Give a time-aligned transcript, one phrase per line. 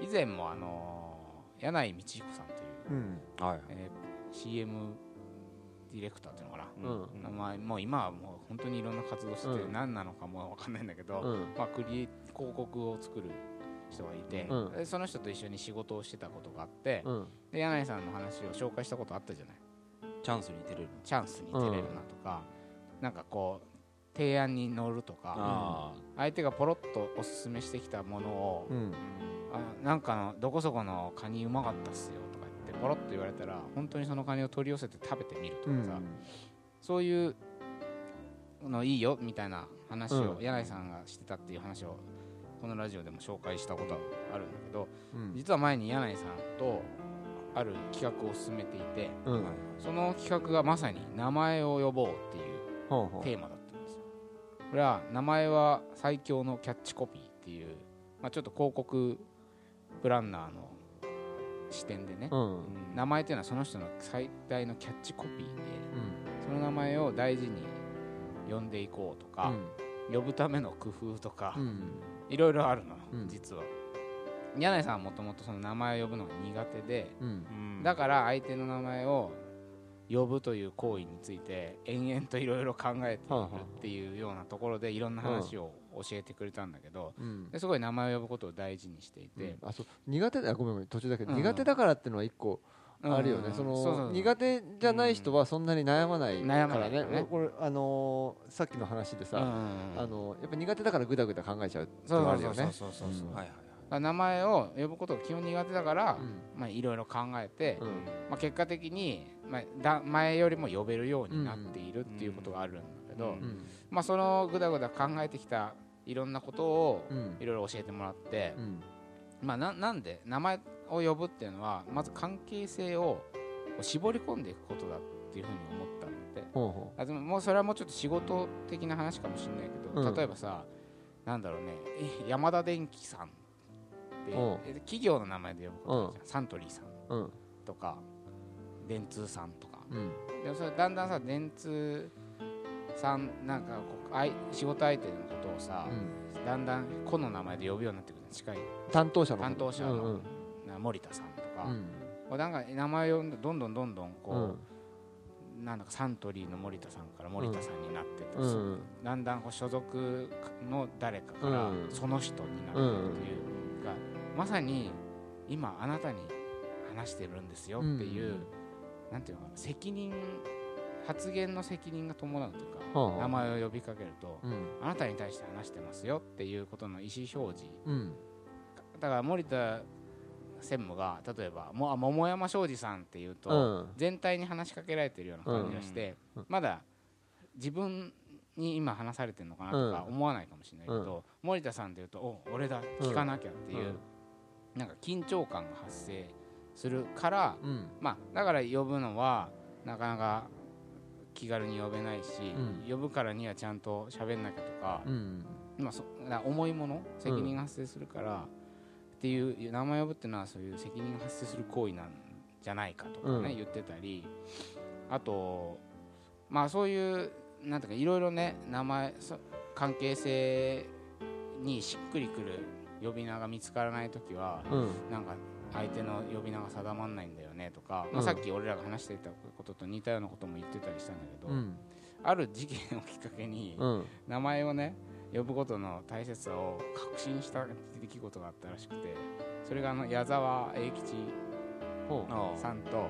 [0.00, 1.16] 以前もあの
[1.58, 2.60] 柳井道彦さんという、
[2.90, 3.46] うん。
[3.46, 3.60] はい。
[3.68, 4.94] えー CM
[5.92, 7.36] ディレクターっていうのかな、うん。
[7.38, 9.72] まあ、もう今はもう本当にいろんな活動してて、うん。
[9.72, 11.54] 何なのかも分かんないんだけど、うん。
[11.56, 13.24] まあ、クリエ広告を作る
[13.90, 14.72] 人がいて、うん。
[14.72, 17.26] でその人と一緒に仕事をしてたことがあって、うん。
[17.50, 19.56] で柳井さんの話を紹介したことあったじゃない。
[20.22, 20.88] チャンスに出れる。
[21.04, 22.42] チャンスに出れるなとか、
[23.00, 28.92] なんかこう提案に乗るとかあ相手がポロッとおすすめしてきたものを、うん
[29.52, 36.02] あなんかのどこそこのカニうまかったっすよとか言ってポロッと言われたら本当にそのカニを取り寄せて食べてみるとかさ、うん。
[36.80, 37.34] そういう
[38.68, 40.42] のいいよみたいな話をうん。
[40.42, 41.96] 柳井さんがしてたっていう話を
[42.60, 43.98] このラジオでも紹介したこと
[44.34, 45.32] あるんだけどうん。
[45.34, 46.26] 実は前に柳井さん
[46.58, 46.82] と
[47.54, 49.10] ある企画を進めていて
[49.78, 52.58] その企画がまさに名前を呼ぼうっていう。
[53.22, 54.00] テーマだったんですよ。
[54.70, 57.76] これは名前は最強のキャッチコピーっていう、
[58.22, 59.18] まあ、ちょっと広告
[60.02, 60.68] プランナーの
[61.70, 62.60] 視点でね、うん。
[62.94, 65.48] 名前っていうのはその人の最大のキャッチコピーでうん。
[66.44, 67.62] その名前を大事に
[68.50, 69.52] 呼んでいこうとか、
[70.12, 71.80] 呼ぶための工夫とか、うん。
[72.30, 73.28] いろいろあるの、うん。
[73.28, 73.62] 実は。
[74.56, 77.12] 柳井さんはもともとその名前を呼ぶのが苦手で、
[77.82, 79.30] だから相手の名前を
[80.10, 83.44] 呼ぶという行為について延々といろいろ考えている
[83.78, 85.70] っていうようなところでいろんな話を
[86.02, 87.50] 教えてくれたんだけどうん。
[87.50, 89.86] ですごい名前を呼ぶことを大事にしていて、あそう。
[90.06, 90.88] 苦手だごめんごめん。
[90.88, 91.38] 途中だけど、うん。
[91.38, 92.60] 苦手だからっていうのは一個
[93.02, 93.14] うん。
[93.14, 93.52] あるよね、
[94.12, 102.22] 苦手じゃない人はそんなに悩まない悩からね,、ねこれあのーさっきの話でさ、うんあのやっぱ苦手だからぐだぐだ考えちゃうってそう
[102.72, 103.68] そうそうのあるよね。
[103.90, 106.60] 名前を呼ぶことが基本苦手だから、うん。
[106.60, 107.88] まあ、いろいろ考えて、うん。
[108.28, 113.32] まあ、結果的に、まあ、だ前よりも呼べるようになっているっていうことがあるんだけど、うん。
[113.32, 113.66] うん。
[113.90, 115.74] まあ、そのぐだぐだ考えてきた
[116.08, 117.36] いろんなことをうん。
[117.38, 118.80] いろいろ教えてもらって、うん。
[119.42, 123.22] まあ、ななんで名前を呼ぶっていうのはまず関係性を
[123.80, 125.00] 絞り込んでいくことだっ
[125.32, 130.14] ていうふうに思ったのでほうほあでももうそれはもうちょっと仕事的な話かもしれないけど、うん。
[130.14, 130.64] 例えばさ
[131.24, 131.74] なんだろうね
[132.24, 133.30] え山田電機さんっ
[134.26, 134.32] て
[134.80, 136.82] 企業の名前で呼ぶことじゃん、サントリーさ
[137.14, 137.30] ん
[137.64, 137.98] とか
[138.88, 139.78] 電通さんとか。
[139.90, 140.12] うん。
[140.42, 142.10] でもそれだんだんさ電通
[142.98, 143.82] さんなんかこ
[144.12, 146.44] うあい仕事相手のことをさ、うん。
[146.44, 148.58] だんだん個の名前で呼ぶようになってくる近い。
[148.90, 150.20] 担当者の担当者の、うんうん。
[150.66, 151.68] な森田さんとか、
[152.30, 152.38] うん。
[152.38, 154.50] なんか名前をどんどんどんどんうこん
[155.60, 158.78] う、なんだかサントリーの森田さんから森田さんになってって、うん。
[159.04, 160.28] だんだんこう所属
[160.70, 161.88] の誰かからうん。
[161.90, 163.34] その人になっていくってい
[163.82, 163.92] うが、
[164.36, 164.90] まさに
[165.48, 166.20] 今あなたに
[166.94, 168.36] 話してるんですよっていう、
[169.12, 170.12] なんていうのかな責任
[171.06, 174.66] 発言の責任が伴うというか、名前を呼びかけると、うん。
[174.82, 177.74] あなたに対して話してますよっていうことの意思表示。
[177.84, 178.12] うん。
[179.00, 179.82] だから森田
[180.60, 183.54] 専務が例えばもあ桃山商事さんっていうと、う
[183.84, 183.88] ん。
[183.96, 186.46] 全体に話しかけられてるような感じがして、うん。
[186.48, 186.80] まだ
[187.54, 188.12] 自分
[188.56, 190.14] に今話されてるのかなとかうん。
[190.14, 193.94] 思わないかもしれないけど、森田さんっていうとお俺だ聞かなきゃっていう、
[194.74, 196.28] なんか緊張感が発生
[196.74, 197.86] するから、うん。
[198.00, 199.50] まあだから呼ぶのは
[199.84, 200.50] なかなか
[201.38, 202.90] 気軽に呼べないし、うん。
[202.90, 205.44] 呼ぶからにはちゃんと喋んなきゃとか、うん。
[205.78, 206.02] まあ、そ
[206.44, 208.44] 重いもの責任が発生するから、
[209.18, 212.10] っていう名前を呼ぶっていうのはそういう責任が発生する行為なん
[212.60, 213.56] じゃないかとかね、うん。
[213.56, 214.26] 言ってたり
[215.08, 215.78] あと
[216.50, 217.30] まあそういう
[217.62, 219.38] なんていうかいろいろね名前そ
[219.74, 220.86] 関係性
[221.62, 222.64] にしっくりくる
[223.00, 224.88] 呼び名が見つからない時は、うん。
[225.10, 225.36] なんか
[225.72, 231.76] 相手の呼び名が定まんないんだよねとか、まあ、うんさっき俺らが話していたことと似たようなことも言ってたりしたんだけど、うん。
[232.24, 234.04] ある事件をきっかけに、うん。
[234.26, 234.96] 名前をね
[235.32, 237.66] 呼ぶことの大切さを確信した
[238.00, 239.14] 出来事があったらしくて
[239.66, 241.14] それがあの矢沢永吉
[242.56, 243.06] さんと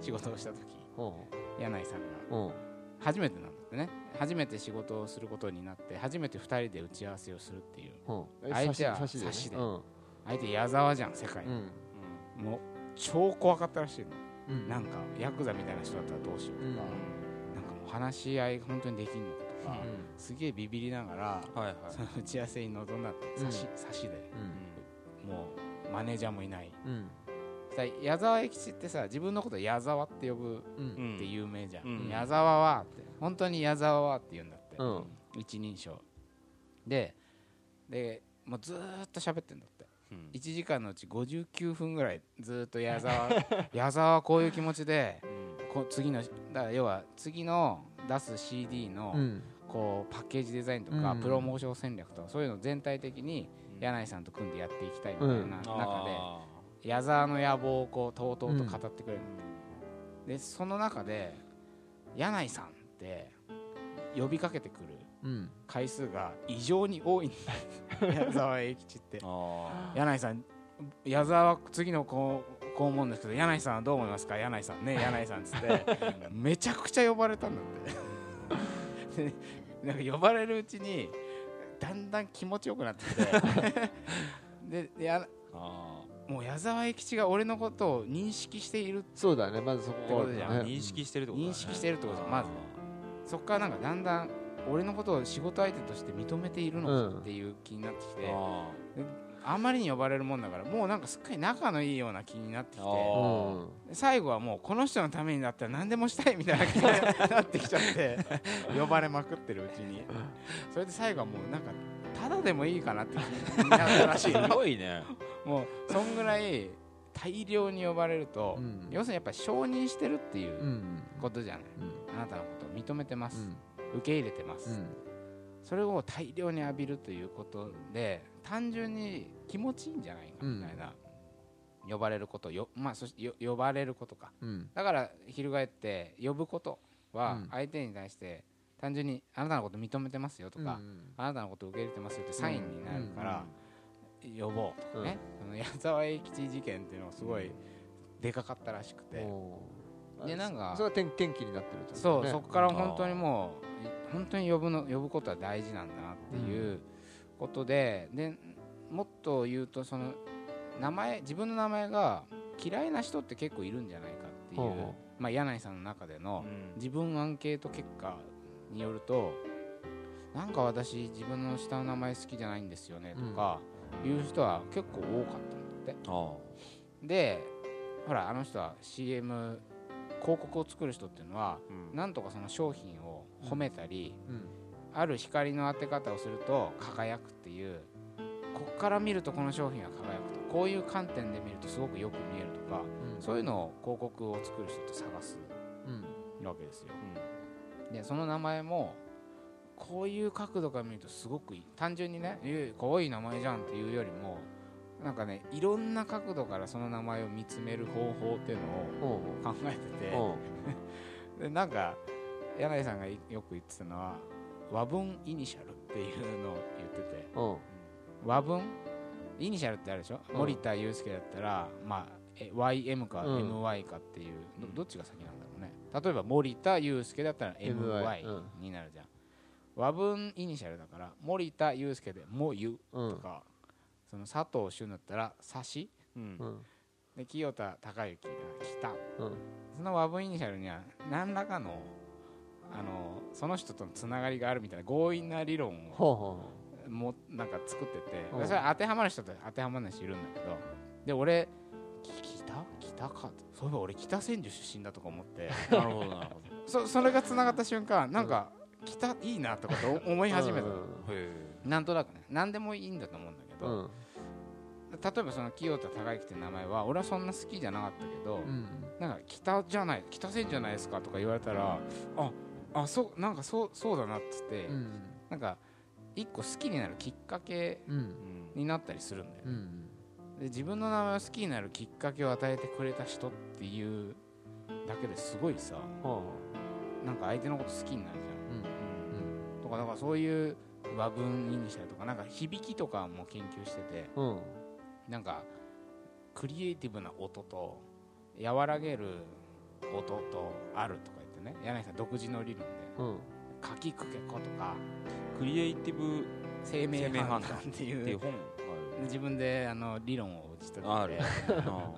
[0.00, 0.58] 仕事をした時
[0.96, 1.14] ほ
[1.60, 2.54] 柳井さんが。
[3.00, 3.88] 初めてなんだってね。
[4.18, 7.92] 初めて仕事をすることになって初めて2人で打ち合わせをするっていう。
[8.52, 9.56] 相手は差しで
[10.26, 11.62] 相手矢沢じゃん世界うの、ん
[12.36, 12.60] もう
[12.96, 14.08] 超怖かったらしいの。
[14.48, 14.68] うん。
[14.68, 16.76] なんかヤクザみたいな人だったらどうしようとか、うん。
[16.76, 16.90] なんか
[17.80, 21.76] もう話し合いが本当にできんのかとか、うすげえビビりながらはいはい。
[21.90, 24.08] その打ち合わせに臨んだって差し,、差しで。
[24.08, 25.28] ん。
[25.28, 25.48] も
[25.88, 26.70] うマネージャーもいない。
[28.02, 32.08] 矢沢永吉ってさ自分のこと矢沢って呼ぶって有名じゃん、うん。
[32.08, 35.04] 矢沢はって本当に矢沢はって言うんだって、うん。
[35.36, 36.00] 一人称。
[36.86, 37.14] で
[37.88, 39.82] でもうずーっと喋ってんだって。
[39.82, 39.83] うん
[40.32, 43.28] 1時間のうち59分ぐらいずーっと矢沢
[43.72, 45.20] 矢沢はこういう気持ちで
[45.72, 49.42] こ次のだから要は次の出す CD の、うん。
[49.68, 51.20] こうパッケージデザインとか、うん。
[51.20, 53.48] プロモーション戦略とかそういうのを全体的に
[53.80, 56.40] 柳井さんと組んでやっていきたいみたいな中で、あ
[56.82, 59.20] 矢沢の野望をこうとうとうと語ってくれる。
[60.28, 61.34] でその中で
[62.14, 62.68] 柳井さんっ
[63.00, 63.32] て
[64.16, 64.86] 呼びかけてくる。
[64.98, 65.13] うん
[65.66, 67.26] 回数が異常に多い。
[67.26, 67.30] ん
[68.00, 69.20] だよ矢沢永吉って。
[69.94, 70.44] 柳井さん
[71.04, 74.36] 矢沢は次のこうこう思うんですけど柳井さんはどう思いますか？
[74.36, 75.66] 柳井さんね 柳井さんっつって。
[75.68, 77.64] ーめちゃくちゃ呼ばれたんだっ
[79.14, 79.24] て。
[79.24, 79.34] で
[79.84, 81.08] なんか呼ばれるうちに
[81.78, 83.90] だんだん気持ちよくなってきて。
[84.68, 91.52] ででやあもう矢沢永吉が俺のことを認識しているそうだねまずそこってことじゃんー認識してるってことだね。
[91.52, 92.50] 認識してるってことまず。
[93.26, 94.30] そっからなんかだんだん
[94.68, 98.68] 俺のことを仕事相手として認めているのかっていう気になってきて、あ
[99.46, 102.86] あんまりに呼ばれるもんだからもうなんかすっかり仲のいいような気になってきて
[103.92, 106.82] 最後はもうこの人のためになったら何でもしたいみたいな気に
[107.30, 108.18] なってきちゃって
[108.78, 110.02] 呼ばれまくってるうちに。
[110.72, 111.70] それで最後はもうなんか
[112.18, 113.18] ただでもいいかなって
[113.56, 114.32] 気になったらしい。
[114.32, 115.02] ーすごいね。
[115.44, 116.70] もうそんぐらい
[117.12, 118.88] 大量に呼ばれると、うん。
[118.90, 121.02] 要するにやっぱり承認してるっていううん。
[121.20, 122.18] ことじゃない、うん。
[122.18, 123.56] あなたのことを認めてます、うん
[123.94, 124.86] 受け入れてます、うん。
[125.62, 130.92] それを大量に浴びるということで単純に気持ちいいんじゃないかみたいな、
[131.88, 134.32] 呼ばれることよまあそしてよ呼ばれることか。
[134.40, 134.70] うん。
[134.74, 136.78] だから翻って呼ぶこと
[137.12, 137.48] はうん。
[137.50, 138.44] 相手に対して
[138.80, 140.80] 単純にあなたのこと認めてますよとか、
[141.16, 143.44] あなたのこと受け入れてますよってサインになるから、
[144.22, 147.50] 呼ぼうとかね、その矢沢永吉事件っていうのがすごい
[148.20, 149.26] でかかったらしくて、
[150.26, 152.30] でなんかそれが転転機になってるってことそう、ね。
[152.30, 153.73] そこから本当にもう
[154.14, 156.80] 本当に呼ぶの呼ぶことは大事なんだなっていう
[157.38, 158.34] ことで、で
[158.90, 160.12] もっと言うとその
[160.80, 162.22] 名前自分の名前が
[162.62, 166.76] 嫌いな人って結構いるんじゃないかっていう、ほうほまあ、柳井さんの中でのうん。
[166.76, 168.16] 自分アンケート結果
[168.72, 169.32] によると
[170.34, 173.60] なんか私自分の下の名前好きじゃないんですよねとか
[174.04, 175.96] いう人は結構多かったんだって。
[176.08, 176.32] あ
[177.02, 177.42] で
[178.06, 179.60] ほらあの人は CM
[180.20, 181.96] 広告を作る人っていうのはーうん。
[181.96, 183.13] なんとかその商品を
[183.50, 184.48] 褒めたり、うん。
[184.96, 187.80] ある光の当て方をすると輝くっていう
[188.54, 192.82] ここから見るとこの商品は輝くとこういう観点で見るとすごくよく見えるとか
[193.16, 193.20] うん。
[193.20, 195.38] そういうのを広告を作る人って探す
[196.40, 196.46] うん。
[196.46, 196.88] わけですよ。
[197.92, 198.94] でその名前も
[199.76, 201.66] こういう角度から見るとすごくいい。
[201.74, 204.38] 単純にねえかわいい名前じゃんっていうよりも
[205.04, 209.76] なんかねいろんな角度からその名前を見つめる方法っていうのを考えて
[210.10, 210.12] て。
[211.48, 211.96] でなんか
[212.58, 214.14] 柳井さんがよく言ってたのは
[214.70, 217.28] 和文イニシャルっていうのを言ってて。
[217.36, 217.58] おう
[218.24, 218.62] 和文？
[219.38, 220.36] イニシャルってあるでしょ、うん。
[220.38, 223.62] 森田祐介だったら、まあ、え YM かうん。
[223.62, 225.72] MY かっていう、どどっちが先なんだろうね。
[225.92, 228.62] 例えば森田祐介だったら MY うん。
[228.62, 229.06] になるじゃん、
[229.76, 233.16] 和文イニシャルだから森田祐介で「もゆ」うん。
[233.16, 233.42] とか、
[234.10, 235.90] その佐藤俊だったら「さし？
[236.16, 236.36] うん。
[236.38, 236.62] うん」
[237.16, 238.30] で清田孝之が
[238.78, 239.32] 「北」うん。
[239.76, 240.80] その和文イニシャルには
[241.10, 241.82] 何らかの
[242.74, 248.46] あのその人とのつながりがあるみたいな強引な理論をほうほもなんか作っててうん。
[248.46, 250.56] それ当てはまる人と当てはまらない人いるんだけど
[251.06, 251.48] で俺
[252.02, 253.30] き北北か？
[253.54, 258.50] そういえば俺北千住出身だとか思ってなるほどなるほそそれがつながった瞬間なんか
[258.84, 260.74] 北いいなとかと思うい始めたど
[261.08, 261.30] へ
[261.64, 263.90] なんとなくね何でもいいんだと思うんだけど、うん。
[265.02, 268.66] 例えばその清田孝之って名前は俺はそんな好きじゃなかったけど、うん。
[269.00, 271.78] なんか北じゃない北千住じゃないですかとか言われたら
[272.16, 272.30] あ
[272.74, 274.88] あそうなんかそうそうだなっつって、うん。
[275.30, 275.56] なんか
[276.16, 277.96] 一個好きになるきっかけうん。
[277.96, 279.88] うんになったりするんだよ、うん。
[280.38, 284.14] で自分の名前を好きになるきっかけを与えてくれた人っていう
[284.86, 286.22] だけですごいさほ
[287.04, 288.64] なんか相手のこと好きになるじううん。
[288.64, 289.62] ゃん。
[289.62, 290.56] とかだからそういう
[290.96, 294.38] 和文イニシャルとかなんか響きとかも研究しててうん。
[295.08, 295.42] なんか
[296.34, 297.80] クリエイティブな音と
[298.40, 299.24] 和らげる
[299.96, 302.66] 音とあるとかね柳井さん独自の理論で
[302.98, 303.18] うん
[303.60, 304.74] 「かきくけこ」とか
[305.38, 306.24] クリエイティブ
[306.64, 308.16] 「生命判断」っていう。
[308.16, 308.54] う本
[309.02, 311.18] 自分であの理論を打ち立ててがある。
[311.66, 311.92] あ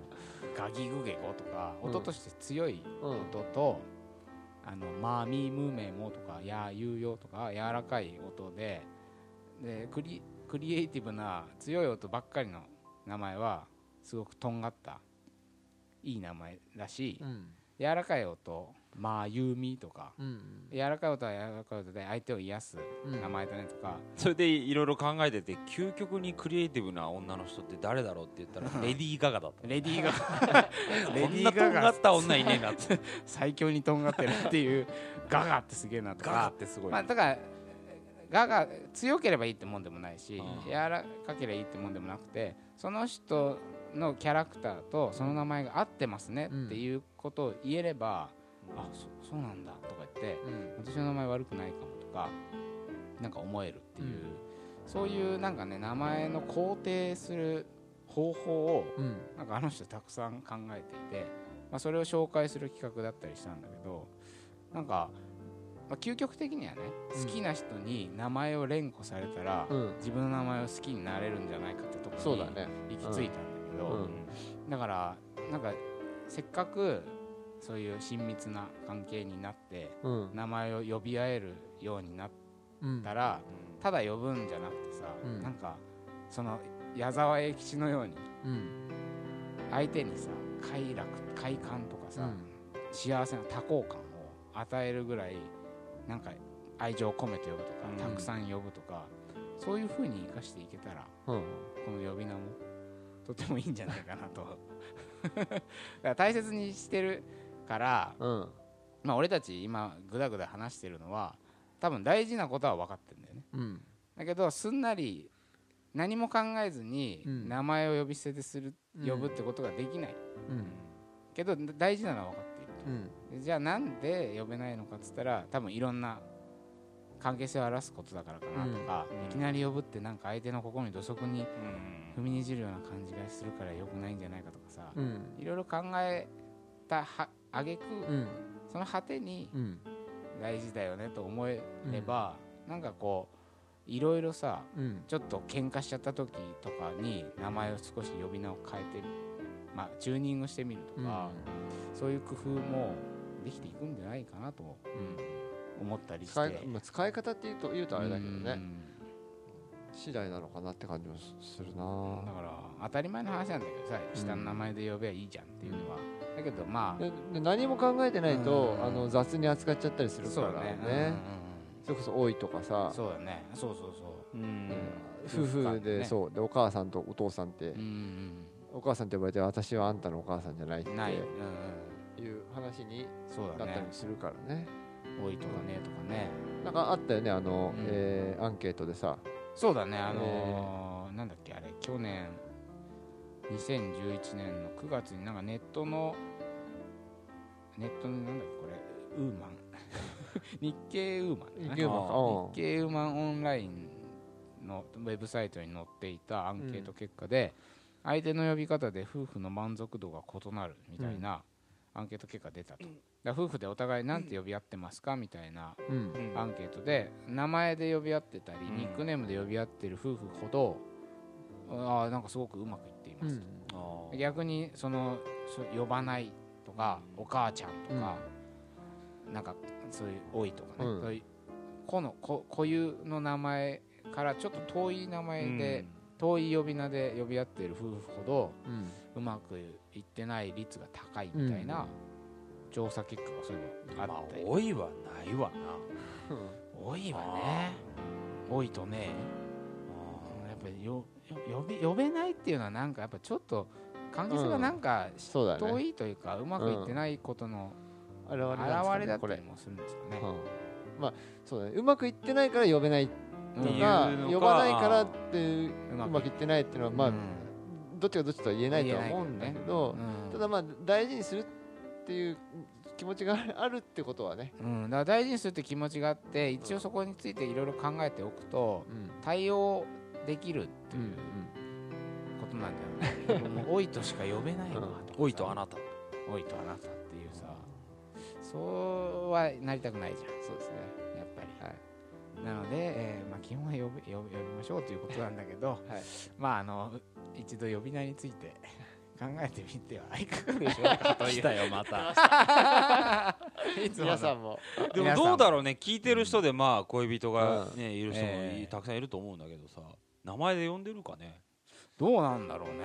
[0.56, 1.90] ガギグゲコとかうん。
[1.90, 3.80] 音として強いうん音と、
[4.64, 8.82] あのマーミームーメモとかやーゆうよとか柔らかい音で
[9.62, 12.62] でクリクリエイティブな強い音ばっかりの
[13.06, 13.66] 名前は
[14.02, 15.00] すごくとんがった
[16.02, 17.54] いい名前だしうん。
[17.78, 20.40] 柔らかい音まあゆうみとかうん。
[20.72, 23.20] 柔らかい音は柔らかい音で相手を癒すうん。
[23.20, 29.68] 名前だねとか、それでいろいろ考えてて究極にクリエイティブな女の人って誰だろうって言ったらレディー・ガガだった。
[29.68, 30.10] レディーガ
[31.14, 34.86] レデ こんなィーガガとんがった女いねえなって 最強にとんがってるっていう
[35.28, 37.36] ガガってすげえなとガガかってすごいまあだか
[38.30, 40.64] らがが強ければいいってもんでもないしうん。
[40.64, 43.58] 柔らかければいいってもんでもなくてその人
[43.94, 48.30] のキャラクターとその名前が合ってますねっていうことを言えれば、
[48.76, 50.40] あそそうなんだとか言って
[50.78, 52.28] うん私の名前悪くないかもとか
[53.20, 54.24] なんか思えるっていう、
[54.86, 57.66] そういうなんかね名前の肯定する
[58.06, 59.16] 方法をうん。
[59.36, 61.26] なんかあの人たくさん考えていて、
[61.70, 64.06] まあ、それを紹介する企画だったりしたんだけど
[64.72, 65.10] なんか、
[65.90, 66.80] まあ、究極的にはね
[67.14, 67.24] うん。
[67.24, 69.94] 好きな人に名前を連呼されたら、うん。
[69.98, 72.68] 自分の名前を好きになれるんじゃないかってところにそうだね。
[72.88, 73.28] 行き着いたんだ
[73.70, 74.70] けど、うん。
[74.70, 75.16] だから
[75.50, 75.72] なんか
[76.28, 77.02] せっかく
[77.60, 80.30] そういう親密な関係になってうん。
[80.34, 82.30] 名前を呼び合えるようになっ
[82.82, 83.02] うん。
[83.02, 83.40] たら、
[83.82, 85.42] ただ呼ぶんじゃなくてさ、うん。
[85.42, 85.76] なんか
[86.30, 86.58] その
[86.96, 88.68] 矢沢永吉のようにうん。
[89.70, 90.28] 相手にさ
[90.62, 92.30] 快楽快感とかさ、
[92.92, 94.02] 幸せな多幸感を
[94.54, 95.36] 与えるぐらい
[96.08, 96.30] なんか
[96.78, 97.96] 愛情を込めて呼ぶとか、うん。
[97.96, 99.04] たくさん呼ぶとか
[99.58, 101.42] そういう風に生かしていけたらうん。
[101.84, 102.40] この呼び名も
[103.26, 104.46] とてもいいんじゃないかなと。
[105.34, 105.62] だか
[106.02, 107.24] ら大切にしてる
[107.66, 108.48] から、うん。
[109.02, 111.36] まあ、俺たち今グダグダ話してるのは
[111.78, 113.42] 多分大事なことは分かってるんだよね。
[113.52, 113.80] うん。
[114.16, 115.30] だけどすんなり
[115.94, 117.48] 何も考えずにうん。
[117.48, 119.08] 名前を呼び捨てでする、うん。
[119.08, 120.16] 呼ぶってことができない。
[120.48, 120.66] うん。
[121.34, 126.18] けど大事なのは分かっているじゃあなんで呼べないのかっつったら多分いろんな
[127.20, 129.26] 関係性を表すことだからかなとか、うん。
[129.26, 131.46] いきなり呼ぶってなんか相手の心に土足にうん。
[132.16, 135.34] 踏みにじるような感じがするからよくないんじゃないかとかさ、うん。
[135.38, 136.26] いろいろ考え
[136.88, 138.28] たはあげく、うん。
[138.70, 139.78] その果てにうん。
[140.40, 142.36] 大事だよねと思えれば、
[142.68, 143.28] なんかこ
[143.88, 145.02] ういろいろさうん。
[145.06, 149.02] ちょっと喧嘩しちゃった時とかに名前を少し呼び名を変えて
[149.74, 151.30] まあチューニングしてみるとか、
[151.94, 152.94] そういう工夫も
[153.44, 154.76] できていくんじゃないかなと
[155.80, 156.32] 思ったりして。
[156.32, 158.52] 使いまあ使い方っていうと言うとあれだけどね。
[158.52, 158.82] うん。
[159.92, 161.82] 次第なのかなって感じもするな。
[162.26, 165.96] だから当たり前の話なんだけどさ下の名前で呼べばいいじゃんっていうのは、
[166.36, 167.38] だけどまあ。
[167.40, 168.84] 何も考えてないとうん。
[168.84, 170.76] あの雑に扱っちゃったりするからそうだね。
[170.86, 171.14] ね
[171.82, 172.90] それこそ多いとかうんさ。
[172.94, 173.44] そうだね。
[173.54, 174.36] そうそうそう。
[174.36, 174.42] うん。
[174.42, 174.72] うん。
[175.26, 176.30] 夫夫婦でそう。
[176.30, 178.32] でお母さんとお父さんってうん
[178.74, 180.90] お母さんって呼ばれて私はあんたのお母さんじゃないって。
[180.90, 180.96] い、う
[182.54, 183.72] 話にそうだね。
[183.72, 184.66] なったりするからね。
[185.22, 186.28] 多いとかねとかね。
[186.64, 187.86] なんかあったよねあのうん。
[187.88, 189.16] えーアンケートでさ。
[189.54, 189.96] そうだね。
[189.96, 191.16] あのー。
[191.16, 192.28] なんだっけあれ去年
[193.52, 196.14] 2011年の9月になんかネットの
[197.78, 198.76] ネットのなんだっけこれ
[199.16, 199.56] ウーマン。
[200.60, 203.18] 日経ウーマン日経ウーマン。
[203.18, 203.88] オンライン
[204.66, 207.54] のウェブサイトに載っていたアンケート結果で、
[208.02, 211.42] 相手の呼び方で夫婦の満足度が異なるみたいな
[211.94, 216.32] アンケート結果が出たと、だから夫婦でお互いなんて呼び合ってますかみたいなうん。
[216.36, 218.76] アンケートで名前で呼び合ってたり、うん。
[218.76, 220.76] ニックネームで呼び合ってる夫婦ほど
[221.70, 223.40] ああなんかすごくうまくいっます、
[223.72, 224.16] あー。
[224.16, 225.18] 逆にその
[225.54, 226.32] そ呼ばない
[226.64, 228.16] とか、お母ちゃんとか、
[229.32, 229.54] なんか
[229.90, 231.00] そういう多いとかね、うん。
[231.00, 231.22] そういう
[231.86, 233.82] 子の子固有の名前
[234.14, 235.84] からちょっと遠い名前で、
[236.18, 238.88] 遠い呼び名で呼び合っている夫婦ほどうん。
[239.16, 239.58] うまく
[239.94, 241.86] いってない率が高いみたいな
[242.70, 243.58] 調査結果がそうい
[243.94, 244.88] うのあまあったり、多いは
[245.24, 245.56] ないわな。
[246.84, 247.72] 多いわね。
[248.50, 249.10] 多いとね
[250.48, 253.66] やっぱりよよ呼び呼べないっていうのはなんかやっぱちょっと
[254.12, 255.08] 関係性がなんか、
[255.58, 257.72] 遠いというかうまくいってないことの
[258.30, 258.38] 現
[258.98, 260.20] れだっこれたりもするんですかね。
[260.22, 260.26] う
[260.98, 261.00] ん。
[261.00, 261.14] まあ
[261.44, 261.72] そうだね。
[261.76, 263.10] うまくいってないから呼べない
[263.56, 267.14] うんとか呼ばないからっていううまくいってないっていうのはまあうん。
[267.98, 270.32] どっちがどっちとは言えないとは思うんだけどうん。
[270.32, 271.44] ただまあ大事にするっ
[272.06, 272.38] ていう
[272.96, 274.52] 気持ちがあるってことはね。
[274.60, 279.10] うん、だから大事にするって気持ちがあって一応そこについていろいろ考えておくとうん。
[279.22, 279.84] 対応
[280.26, 281.02] できるってうん。
[281.04, 282.72] いうことなん
[283.28, 285.76] じゃない、もう多いとしか呼べないわとかさ多いとあなた。
[286.28, 287.44] 多いとあなたっていうさ。
[288.42, 290.26] そうはなりたくないじゃん。
[290.42, 290.76] そうですね。
[291.16, 292.44] やっぱり、はい。
[292.44, 296.02] なので、えーまあ、基本は呼び呼び呼びましょうということなんだけど、 はい。
[296.38, 296.92] まああの
[297.34, 298.52] 一度呼び名について
[299.18, 301.14] 考えてみてはいかがでしょうか。
[301.16, 303.36] という来たよまた。
[303.98, 304.58] 皆さんも。
[304.94, 305.76] でもどうだろうね。
[305.80, 309.80] 聞いてる人でまあ恋人がねいる人もええたくさんいると思うんだけどさ
[310.26, 311.40] 名前で呼んでるかね。
[311.96, 312.82] どうなんだろうね。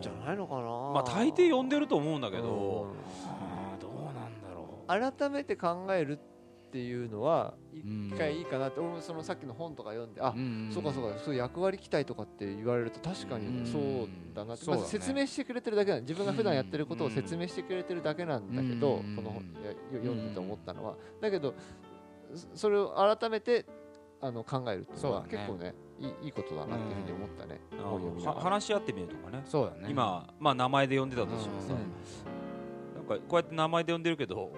[0.00, 0.60] じゃないのかな。
[0.62, 2.86] まあ大抵呼んでると思うんだけど。
[3.26, 20.96] あーどうなんだろ改めて考えるっていうのはうん一回いいかなって俺もそのさっきの本とか読んであう、んそうかそうかそういう役割期待とかって言われると確かうんにそうだなって、まず説明してくれてるだけなん自分が普段やってることを説明してくれてるだけなんだけど、うんこの本いや読んでて思ったのは。
[21.20, 21.54] だけど
[22.34, 23.66] そそれを改めて
[24.20, 28.50] あの考えるっていうのは結構ねいいいいことだなっていうふうに思ったね、あ本読みなはがら。
[28.50, 29.42] 話し合ってみるとかね。
[29.46, 29.90] そうだね。
[29.90, 33.06] 今まあ名前で呼んでたとしてもさうん。
[33.06, 34.50] なんかこうやって名前で呼んでるけどど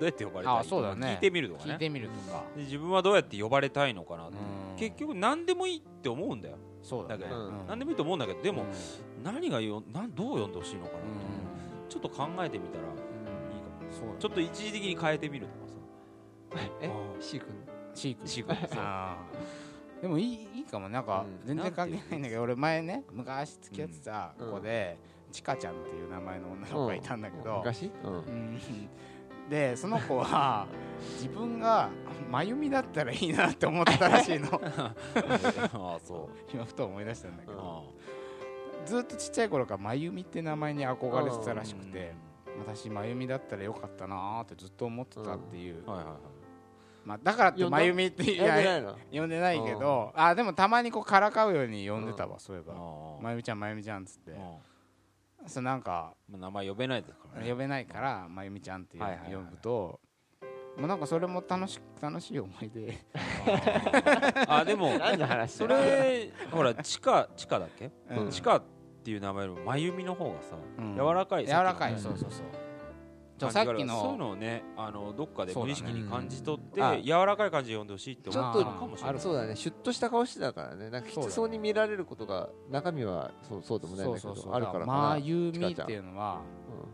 [0.00, 1.06] うやって呼ばれたいあそうだね。
[1.06, 1.72] 聞いてみるとかね。
[1.72, 2.44] 聞いてみるとか。
[2.56, 4.36] で自分はどうやって呼ばれたいのかなって。
[4.36, 4.76] うん。
[4.78, 6.56] 結局何でもいいって思うんだよ。
[6.82, 7.24] そうだね。
[7.24, 7.46] だけど。
[7.46, 7.66] うん。
[7.66, 8.42] 何でもいいと思うんだけど。
[8.42, 9.22] でもうん。
[9.24, 11.88] 何がよなんどう呼んでほしいのかなとうん。
[11.88, 13.90] ちょっと考えてみたらいいかも。
[13.90, 16.68] そうちょっと一時的に変えてみるとかさ。
[16.80, 16.88] え？
[16.88, 16.90] あ
[17.20, 17.48] C 君。
[17.94, 19.67] シークシークあー
[20.00, 20.88] でもいいいいかも。
[20.88, 21.46] なんかうん。
[21.46, 24.50] 全然関係ないんだけど俺前ね昔付き合ってたうん。
[24.52, 24.98] 子で
[25.32, 27.58] ちかちゃんっていう名前の女の子がいたんだけど。
[27.58, 27.90] 昔、
[29.50, 30.66] でその子は
[31.14, 31.90] 自分が
[32.30, 34.48] 真由美だったらいいなって思ってたらしいの。
[34.60, 34.94] あ
[35.96, 36.54] あそう。
[36.54, 37.58] 今ふと思い出したんだけど。
[37.60, 37.98] あ
[38.86, 42.14] ずっとちっちゃい頃から真由美って名前に憧れてたらしくあて
[42.58, 45.86] 私真由美だったらよかったなーってずっと思ってたっていう。
[45.86, 46.37] はいはいはい
[47.08, 52.74] まあだからって呼んだ真由美っていやってなやいの呼んでないけどあでもたまにこうからかうように呼んでたわそういえば。
[52.74, 52.76] あ
[53.22, 54.32] 真由美ちゃん真由美ちゃんっつって。
[54.36, 57.50] あそうなんかまあ名前呼べないですからね。
[57.50, 59.04] 呼べないから真由美ちゃんって呼
[59.38, 60.00] ぶと
[60.76, 62.98] もうなんかそれも楽し楽しい思い出。
[64.46, 67.90] あでも何の話それほら地下地下だっけ？
[68.10, 68.30] うん。
[68.30, 68.62] 地下っ
[69.02, 70.94] ていう名前よりも真由美の方がさうん。
[70.94, 72.46] 柔らかい柔らかいそうそうそう
[73.46, 76.86] 感じさっきからそういうののをねあのどっかで無意識に感じ取ってうん。
[76.86, 79.56] あ柔らかい感じで呼んでほしいって思うちょっとのかもしれないあるそうだね。
[79.56, 80.90] シュッとした顔してたからね。
[80.90, 84.54] なんかきつそうに見られることが中身はそうそうでもないんだけどそうそうそう。
[84.54, 84.98] あるからかな。
[85.20, 86.40] 真由美っていうのは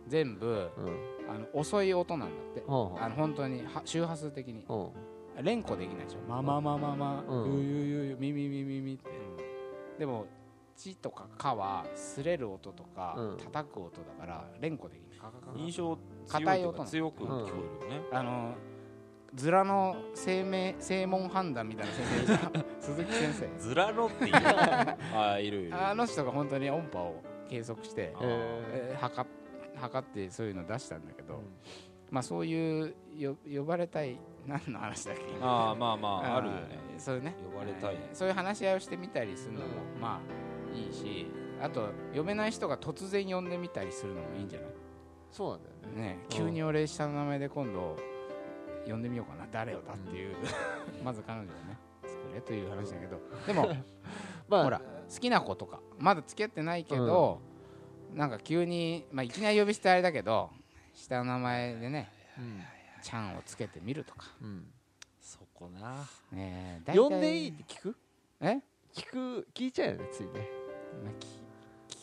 [0.07, 0.85] 全部うん。
[0.85, 0.97] うん。
[1.31, 2.61] あの遅い音なんだって。
[2.61, 4.65] うんあの本当には周波数的に。
[4.69, 4.75] う。
[4.75, 4.89] ん
[5.43, 6.19] 連呼できないでしょ。
[6.29, 7.33] まあまあまあまあまあ。
[7.33, 7.55] うん。
[7.55, 9.11] ゆゆゆゆみみみみみって。
[9.99, 10.27] でも
[10.77, 13.37] 「ち」とか「か」は擦れる音とかうん。
[13.39, 15.15] 叩く音だから連呼できない。
[15.57, 15.97] 印象
[16.29, 18.07] 硬い音強く聞こえるよね。
[18.13, 18.55] あの
[19.35, 23.49] ズラの生命正門判断みたいな先生鈴木先生。
[23.59, 24.97] ずらのっていうあ
[25.33, 25.75] あいるいる。
[25.77, 28.63] あの人が本当に音波を計測してあえ
[28.93, 29.31] えー測っ
[29.77, 31.41] 測ってそういうの出したんだけど
[32.13, 35.23] まあそういうよ呼ばれたい何の話だっけ？
[35.43, 36.61] ああまあまああるよね。
[36.97, 37.35] ーそういうね。
[37.53, 37.95] 呼ばれたい。
[37.97, 39.67] えーそういう話し合いをしてみたりするのも
[40.01, 40.21] ま
[40.73, 41.27] あいいし
[41.61, 44.71] あと呼べない人が突然呼んでみたりするのもいいんじゃない？
[45.35, 46.03] そうなんだよね。
[46.15, 47.97] ね急に俺下の名前で今度
[48.87, 49.49] 呼んでみようかな。
[49.51, 50.37] 誰をだっていう
[51.03, 53.21] まず彼女をね作れという話だけど。
[53.45, 53.69] でも
[54.49, 57.41] まあほら好きな子とかまだ付き合ってないけど、
[58.13, 60.51] なんか急に、まあ、いきなり呼び捨てあれだけど
[60.95, 62.63] 下の名前でねうん
[63.03, 64.73] 「ちゃん」をつけてみるとか、うん。
[65.21, 65.97] そこな。
[66.31, 66.99] ねえ大体。
[66.99, 67.97] 呼んでいいって聞く？
[68.41, 68.61] え、
[68.93, 70.49] 聞く聞いちゃうよねついね。
[71.03, 71.45] まあ、聞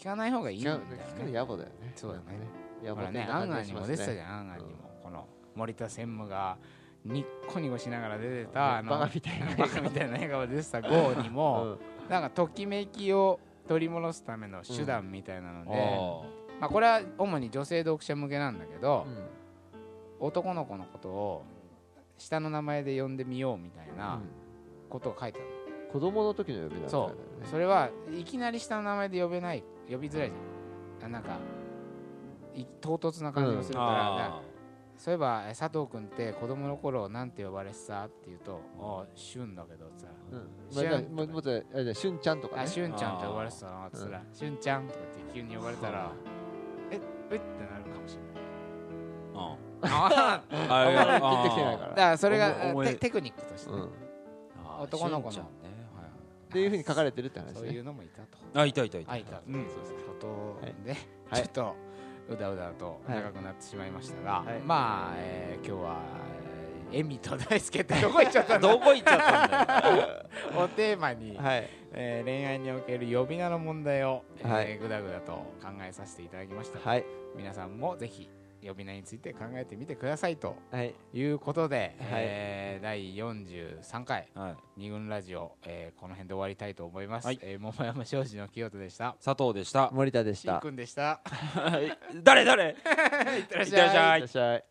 [0.02, 1.94] 聞かない方がいいんだよ聞く聞くのね野暮だよね。
[1.96, 2.40] そうだね
[2.84, 6.58] 野ほらねアンアンにも出てたじゃんアンアンにも、この森田専務が
[7.06, 11.78] ニッコニコしながら出てたあのバカみたいなバカみたいな笑顔で出てた GO にも、
[12.10, 19.30] なんかときめきを取り戻すための手段みたいなので、あまあ、これは主に女性読者向けなんだけど、うん。
[20.20, 21.44] 男の子のことを
[22.20, 24.22] 下の名前で呼んでみようみたいなうん。
[24.90, 27.12] ことを書いてある、子供の時の呼び名そ
[27.44, 27.48] う。
[27.48, 31.10] それはいきなり下の名前で呼べない呼びづらいじゃん。
[31.10, 31.36] あなんかい
[32.82, 34.42] 唐突な感じもするから、あ
[34.98, 40.08] そういえばえ佐藤君って子供の頃なんて呼ばれてたって言うと「ああ旬だけどさ。
[40.32, 40.38] うん。
[40.40, 42.62] まあじゃあもうもうちゃんとかね。
[42.62, 46.12] あしゅんちゃんって呼ばれてたな」っつったら「しゅんちゃん」とかって急に呼ばれたら
[46.92, 47.00] 「え
[47.32, 48.42] えっ?」てなるかもしれない。
[49.34, 51.90] ああああんまりあピンときてないから。
[51.90, 52.54] だからそれが
[52.86, 53.72] テテクニックとして。
[54.82, 55.42] 男の子の。
[55.42, 57.54] っていうふうに書かれてるって話ね。
[57.54, 58.38] そういうのもいたと。
[58.38, 59.12] はいあいたいたいた。
[59.14, 60.92] あいた、うん、そうそうことで、
[61.30, 61.42] はい。
[61.42, 61.76] ちょっと
[62.30, 64.60] うだうだと長くなってしまいましたが、はい。
[64.66, 66.00] まあ、えー今日は
[66.36, 66.52] えー
[66.94, 70.02] エミと大輔ってどこ行っちゃったんだ どこ行っちゃったんだ
[70.58, 70.64] よ。
[70.66, 71.70] をテーマに、はい。
[71.94, 74.78] えー恋愛における呼び名の問題を、えーはい。
[74.78, 77.06] ぐだぐだと考えさせていただきました、はい。
[77.36, 78.30] 皆さんもぜひ
[78.64, 80.94] 呼び名について考えてみてくださいとはい。
[81.14, 82.10] いうことで、はい。
[82.12, 84.56] えー第43回はい。
[84.78, 87.40] 二軍ラジオ、えーこの辺で終わりたいと思います、はい。
[87.42, 89.16] えー桃山商事の清人でした。
[89.24, 89.90] 佐藤でした。
[89.92, 90.60] 森田でした。
[90.60, 91.22] くんでした。
[92.24, 92.70] 誰誰？
[93.40, 93.68] いってらっしゃい。
[93.68, 94.18] いってらっしゃい。
[94.18, 94.66] いらっしゃい